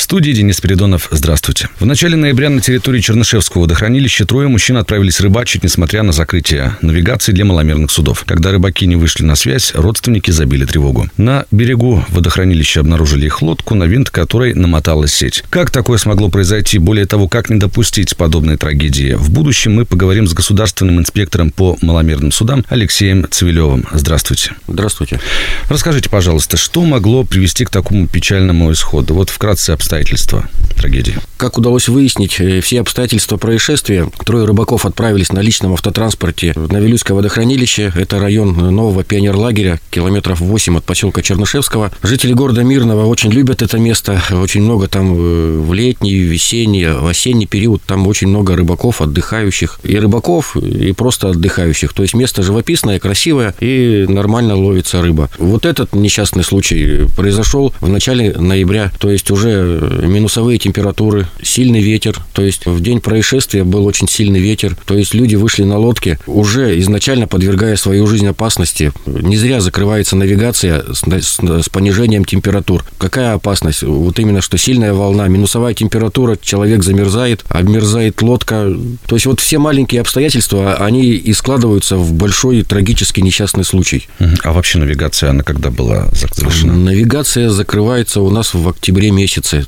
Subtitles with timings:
[0.00, 1.08] студии Денис Спиридонов.
[1.10, 1.68] Здравствуйте.
[1.78, 7.32] В начале ноября на территории Чернышевского водохранилища трое мужчин отправились рыбачить, несмотря на закрытие навигации
[7.32, 8.24] для маломерных судов.
[8.26, 11.08] Когда рыбаки не вышли на связь, родственники забили тревогу.
[11.18, 15.44] На берегу водохранилища обнаружили их лодку, на винт которой намоталась сеть.
[15.50, 16.78] Как такое смогло произойти?
[16.78, 19.12] Более того, как не допустить подобной трагедии?
[19.12, 23.86] В будущем мы поговорим с государственным инспектором по маломерным судам Алексеем Цивилевым.
[23.92, 24.52] Здравствуйте.
[24.66, 25.20] Здравствуйте.
[25.68, 29.12] Расскажите, пожалуйста, что могло привести к такому печальному исходу?
[29.12, 31.16] Вот вкратце обстоятельства обстоятельства трагедии?
[31.36, 34.08] Как удалось выяснить, э, все обстоятельства происшествия.
[34.24, 37.92] Трое рыбаков отправились на личном автотранспорте на Вилюйское водохранилище.
[37.96, 41.92] Это район нового пионерлагеря, километров 8 от поселка Чернышевского.
[42.02, 44.22] Жители города Мирного очень любят это место.
[44.30, 49.80] Очень много там э, в летний, весенний, в осенний период там очень много рыбаков, отдыхающих.
[49.82, 51.92] И рыбаков, и просто отдыхающих.
[51.94, 55.30] То есть место живописное, красивое, и нормально ловится рыба.
[55.38, 58.92] Вот этот несчастный случай произошел в начале ноября.
[58.98, 62.20] То есть уже минусовые температуры, сильный ветер.
[62.32, 64.76] То есть в день происшествия был очень сильный ветер.
[64.86, 68.92] То есть люди вышли на лодке, уже изначально подвергая свою жизнь опасности.
[69.06, 72.84] Не зря закрывается навигация с, с, с понижением температур.
[72.98, 73.82] Какая опасность?
[73.82, 78.72] Вот именно, что сильная волна, минусовая температура, человек замерзает, обмерзает лодка.
[79.06, 84.08] То есть вот все маленькие обстоятельства, они и складываются в большой трагический несчастный случай.
[84.42, 86.74] А вообще навигация, она когда была завершена?
[86.74, 89.66] Навигация закрывается у нас в октябре месяце.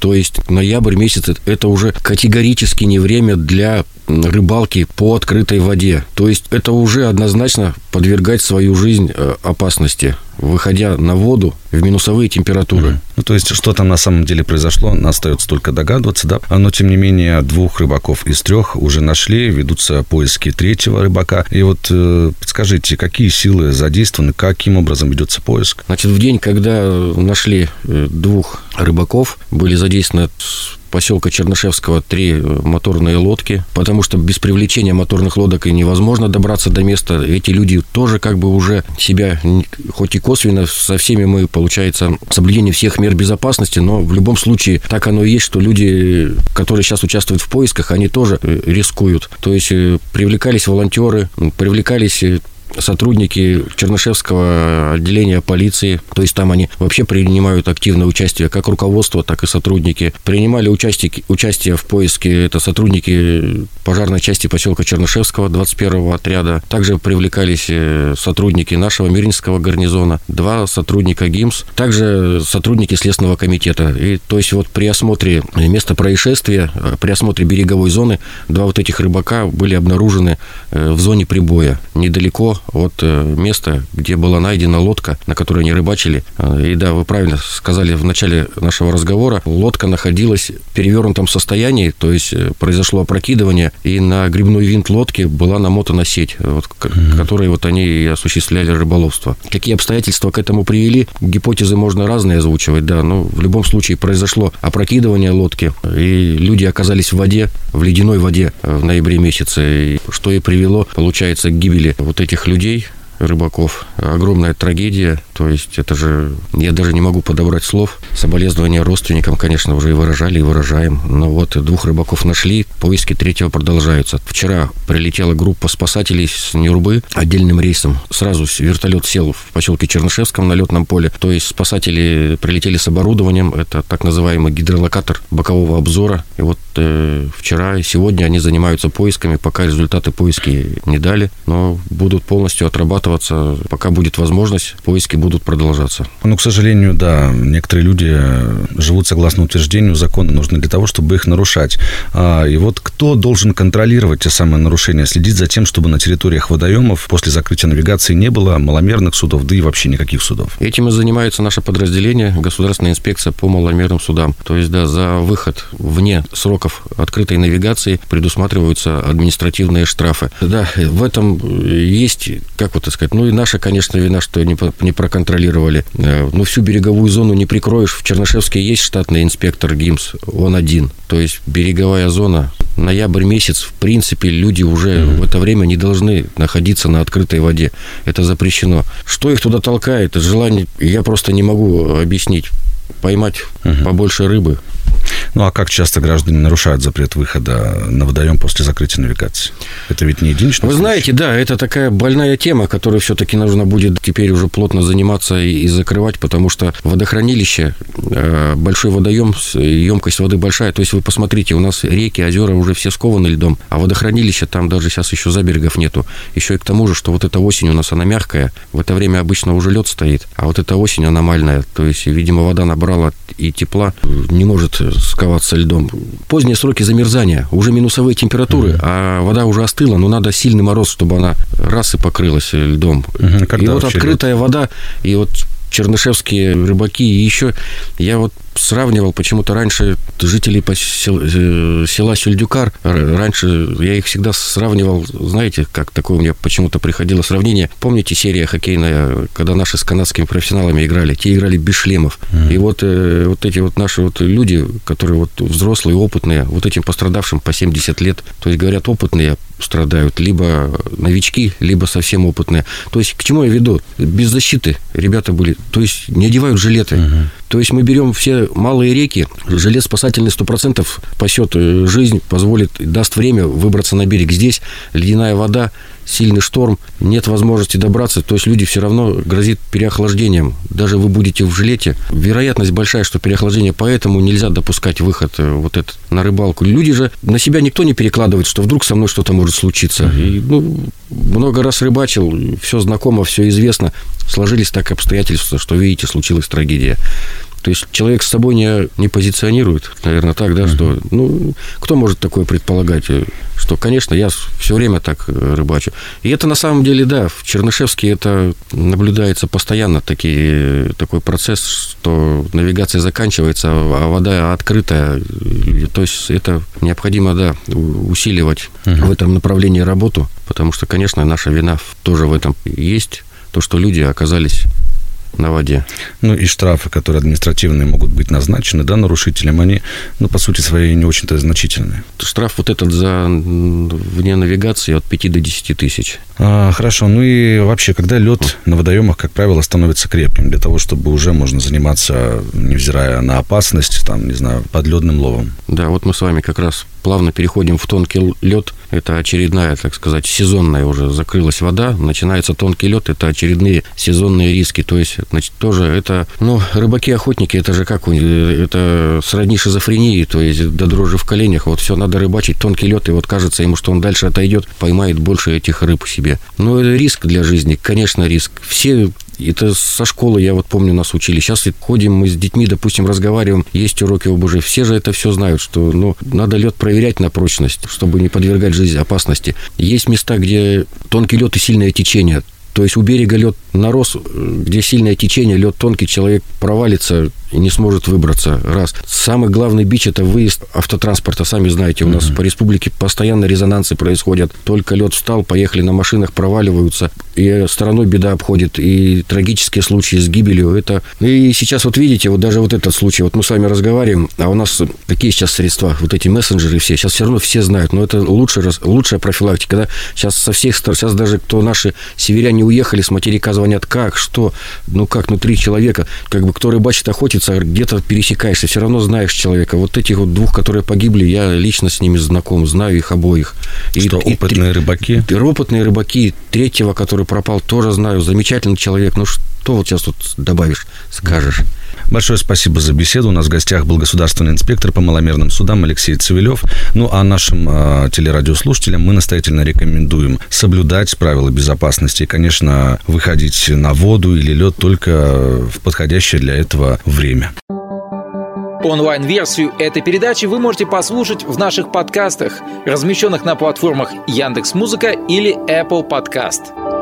[0.00, 6.04] То есть ноябрь месяц– это уже категорически не время для рыбалки по открытой воде.
[6.14, 12.28] То есть это уже однозначно подвергать свою жизнь э, опасности, выходя на воду в минусовые
[12.28, 13.00] температуры.
[13.16, 16.40] Ну, то есть, что там на самом деле произошло, остается только догадываться, да.
[16.48, 21.44] Но, тем не менее, двух рыбаков из трех уже нашли, ведутся поиски третьего рыбака.
[21.50, 25.84] И вот э, подскажите, какие силы задействованы, каким образом ведется поиск?
[25.86, 26.84] Значит, в день, когда
[27.16, 29.89] нашли э, двух рыбаков, были задействованы
[30.90, 36.70] поселка Чернышевского три э, моторные лодки, потому что без привлечения моторных лодок и невозможно добраться
[36.70, 37.22] до места.
[37.22, 39.40] Эти люди тоже как бы уже себя,
[39.94, 44.80] хоть и косвенно, со всеми мы, получается, соблюдение всех мер безопасности, но в любом случае
[44.88, 49.30] так оно и есть, что люди, которые сейчас участвуют в поисках, они тоже э, рискуют.
[49.40, 52.22] То есть э, привлекались волонтеры, привлекались
[52.78, 59.42] сотрудники Чернышевского отделения полиции, то есть там они вообще принимают активное участие, как руководство, так
[59.42, 60.12] и сотрудники.
[60.24, 66.62] Принимали участие, участие в поиске, это сотрудники пожарной части поселка Чернышевского 21-го отряда.
[66.68, 73.90] Также привлекались э, сотрудники нашего Мирнинского гарнизона, два сотрудника ГИМС, также сотрудники Следственного комитета.
[73.90, 78.78] И то есть вот при осмотре места происшествия, э, при осмотре береговой зоны, два вот
[78.78, 80.38] этих рыбака были обнаружены
[80.70, 85.72] э, в зоне прибоя, недалеко от э, места, где была найдена лодка, на которой они
[85.72, 86.24] рыбачили.
[86.38, 91.90] Э, и да, вы правильно сказали в начале нашего разговора, лодка находилась в перевернутом состоянии,
[91.90, 97.16] то есть э, произошло опрокидывание, и на грибной винт лодки была намотана сеть, вот, mm-hmm.
[97.16, 99.36] которой вот они и осуществляли рыболовство.
[99.50, 101.08] Какие обстоятельства к этому привели?
[101.20, 107.12] Гипотезы можно разные озвучивать, да, но в любом случае произошло опрокидывание лодки, и люди оказались
[107.12, 112.20] в воде, в ледяной воде в ноябре месяце, что и привело, получается, к гибели вот
[112.20, 112.88] этих людей,
[113.20, 113.86] рыбаков.
[113.96, 115.20] Огромная трагедия.
[115.40, 116.36] То есть это же...
[116.52, 117.98] Я даже не могу подобрать слов.
[118.12, 121.00] Соболезнования родственникам, конечно, уже и выражали, и выражаем.
[121.08, 124.20] Но вот двух рыбаков нашли, поиски третьего продолжаются.
[124.26, 127.98] Вчера прилетела группа спасателей с Нюрбы отдельным рейсом.
[128.10, 131.10] Сразу вертолет сел в поселке Чернышевском на летном поле.
[131.18, 133.54] То есть спасатели прилетели с оборудованием.
[133.54, 136.26] Это так называемый гидролокатор бокового обзора.
[136.36, 139.36] И вот э, вчера и сегодня они занимаются поисками.
[139.36, 145.29] Пока результаты поиски не дали, но будут полностью отрабатывать оставаться, пока будет возможность, поиски будут
[145.38, 146.06] продолжаться.
[146.22, 148.20] Ну, к сожалению, да, некоторые люди
[148.80, 151.78] живут согласно утверждению закона, нужны для того, чтобы их нарушать.
[152.12, 156.50] А, и вот кто должен контролировать те самые нарушения, следить за тем, чтобы на территориях
[156.50, 160.56] водоемов после закрытия навигации не было маломерных судов, да и вообще никаких судов?
[160.60, 164.34] Этим и занимается наше подразделение, Государственная инспекция по маломерным судам.
[164.44, 170.30] То есть, да, за выход вне сроков открытой навигации предусматриваются административные штрафы.
[170.40, 174.92] Да, в этом есть, как вот сказать, ну и наша, конечно, вина, что не, не
[174.92, 175.19] проконтролировали.
[175.94, 177.94] Э, ну, всю береговую зону не прикроешь.
[177.94, 180.90] В Чернышевске есть штатный инспектор ГИМС, он один.
[181.08, 185.16] То есть береговая зона, ноябрь месяц, в принципе, люди уже mm-hmm.
[185.16, 187.72] в это время не должны находиться на открытой воде.
[188.04, 188.84] Это запрещено.
[189.04, 190.14] Что их туда толкает?
[190.14, 192.50] Желание, я просто не могу объяснить
[193.00, 193.84] поймать угу.
[193.84, 194.58] побольше рыбы,
[195.34, 199.52] Ну а как часто граждане нарушают запрет выхода на водоем после закрытия навигации?
[199.88, 200.82] Это ведь не единичный Вы случай.
[200.82, 205.60] знаете, да, это такая больная тема, которой все-таки нужно будет теперь уже плотно заниматься и,
[205.60, 207.74] и закрывать, потому что водохранилище,
[208.10, 210.72] э, большой водоем, емкость воды большая.
[210.72, 214.68] То есть вы посмотрите, у нас реки, озера уже все скованы льдом, а водохранилище там
[214.68, 216.06] даже сейчас еще заберегов нету.
[216.34, 218.94] Еще и к тому же, что вот эта осень у нас, она мягкая, в это
[218.94, 223.12] время обычно уже лед стоит, а вот эта осень аномальная, то есть, видимо, вода набрала
[223.38, 225.90] и тепла, не может сковаться льдом.
[226.28, 231.16] Поздние сроки замерзания, уже минусовые температуры, а вода уже остыла, но надо сильный мороз, чтобы
[231.16, 233.04] она раз и покрылась льдом.
[233.18, 234.68] Мгм, когда и вот открытая вода,
[235.02, 235.30] и вот
[235.70, 237.54] чернышевские рыбаки, и еще
[237.98, 245.04] я вот сравнивал почему-то раньше жителей посел- э, села Сюльдюкар, раньше я их всегда сравнивал,
[245.06, 247.70] знаете, как такое у меня почему-то приходило сравнение.
[247.80, 251.14] Помните серия хоккейная, когда наши с канадскими профессионалами играли?
[251.14, 252.18] Те играли без шлемов.
[252.50, 256.82] И вот, э, вот эти вот наши вот люди, которые вот взрослые, опытные, вот этим
[256.82, 262.64] пострадавшим по 70 лет, то есть, говорят, опытные страдают, либо новички, либо совсем опытные.
[262.90, 263.80] То есть, к чему я веду?
[263.98, 266.96] Без защиты ребята были, то есть, не одевают жилеты.
[267.50, 270.86] То есть, мы берем все малые реки, жилет спасательный 100%
[271.16, 274.30] спасет э, жизнь, позволит, даст время выбраться на берег.
[274.30, 274.62] Здесь
[274.92, 275.72] ледяная вода,
[276.10, 280.54] сильный шторм, нет возможности добраться, то есть люди все равно грозит переохлаждением.
[280.68, 285.76] Даже вы будете в жилете, вероятность большая, что переохлаждение, поэтому нельзя допускать выход э, вот
[285.76, 286.64] этот на рыбалку.
[286.64, 290.10] Люди же на себя никто не перекладывает, что вдруг со мной что-то может случиться.
[290.10, 290.80] И, ну,
[291.10, 293.92] много раз рыбачил, все знакомо, все известно.
[294.28, 296.96] Сложились так обстоятельства, что, видите, случилась трагедия.
[297.62, 302.18] То есть человек с собой не, не позиционирует, наверное, так, да, что, ну, кто может
[302.18, 303.24] такое предполагать, э,
[303.56, 305.92] что, конечно, я все время так э, рыбачу.
[306.22, 312.46] И это на самом деле, да, в Чернышевске это наблюдается постоянно такие, такой процесс, что
[312.54, 315.20] навигация заканчивается, а вода открытая.
[315.92, 321.78] То есть это необходимо, да, усиливать в этом направлении работу, потому что, конечно, наша вина
[322.02, 323.22] тоже в этом есть,
[323.52, 324.64] то, что люди оказались
[325.38, 325.84] на воде.
[326.20, 329.82] Ну и штрафы, которые административные могут быть назначены, да, нарушителям, они,
[330.18, 332.04] ну, по сути своей, не очень-то значительные.
[332.18, 336.18] Штраф вот этот за вне навигации от 5 до 10 тысяч.
[336.38, 340.78] А, хорошо, ну и вообще, когда лед на водоемах, как правило, становится крепким, для того,
[340.78, 345.52] чтобы уже можно заниматься, невзирая на опасность, там, не знаю, подледным ловом.
[345.68, 348.74] Да, вот мы с вами как раз плавно переходим в тонкий лед.
[348.90, 351.96] Это очередная, так сказать, сезонная уже закрылась вода.
[351.96, 353.08] Начинается тонкий лед.
[353.08, 354.82] Это очередные сезонные риски.
[354.82, 360.40] То есть, значит, тоже это, ну, рыбаки-охотники, это же как, э, это сродни шизофрении, то
[360.40, 361.66] есть до дрожи в коленях.
[361.66, 365.18] Вот все, надо рыбачить, тонкий лед, и вот кажется ему, что он дальше отойдет, поймает
[365.18, 366.38] больше этих рыб себе.
[366.58, 368.52] Ну, это риск для жизни, конечно, риск.
[368.62, 369.10] Все
[369.48, 371.40] это со школы, я вот помню, нас учили.
[371.40, 374.62] Сейчас ходим мы с детьми, допустим, разговариваем, есть уроки ОБЖ.
[374.62, 378.74] Все же это все знают, что ну, надо лед проверять на прочность, чтобы не подвергать
[378.74, 379.54] жизнь опасности.
[379.78, 382.42] Есть места, где тонкий лед и сильное течение.
[382.80, 387.68] То есть у берега лед нарос, где сильное течение, лед тонкий, человек провалится и не
[387.68, 388.60] сможет выбраться.
[388.64, 388.94] Раз.
[389.06, 391.44] Самый главный бич– это выезд автотранспорта.
[391.44, 394.52] Сами знаете, у нас по республике постоянно резонансы происходят.
[394.64, 397.10] Только лед встал, поехали на машинах, проваливаются.
[397.34, 398.78] И стороной беда обходит.
[398.78, 400.74] И трагические случаи с гибелью.
[400.74, 401.02] Это...
[401.18, 403.24] И сейчас вот видите, вот даже вот этот случай.
[403.24, 405.96] Вот мы с вами разговариваем, а у нас какие сейчас средства?
[406.00, 406.96] Вот эти мессенджеры все.
[406.96, 407.92] Сейчас все равно все знают.
[407.92, 409.76] Но это лучшая, лучшая профилактика.
[409.76, 409.88] Да?
[410.14, 414.52] Сейчас со всех сторон, сейчас даже кто наши северяне уехали с материка, звонят, как, что,
[414.86, 419.32] ну как, ну три человека, как бы кто рыбачит, охотится, где-то пересекаешься, все равно знаешь
[419.32, 419.76] человека.
[419.76, 423.54] Вот этих вот двух, которые погибли, я лично с ними знаком, знаю их обоих.
[423.94, 425.22] И- Что, и опытные рыбаки?
[425.26, 429.16] три- опытные рыбаки, третьего, который пропал, тоже знаю, замечательный человек.
[429.16, 431.60] Ну что вот сейчас тут добавишь, скажешь?
[432.10, 433.28] Большое спасибо за беседу.
[433.28, 436.64] У нас в гостях был государственный инспектор по маломерным судам Алексей Цивилев.
[436.94, 443.94] Ну, а нашим э, телерадиослушателям мы настоятельно рекомендуем соблюдать правила безопасности и, конечно, выходить на
[443.94, 445.10] воду или лед только
[445.70, 447.52] в подходящее для этого время.
[448.82, 452.54] Онлайн-версию этой передачи вы можете послушать в наших подкастах,
[452.86, 456.99] размещенных на платформах Яндекс.Музыка или Apple Podcast.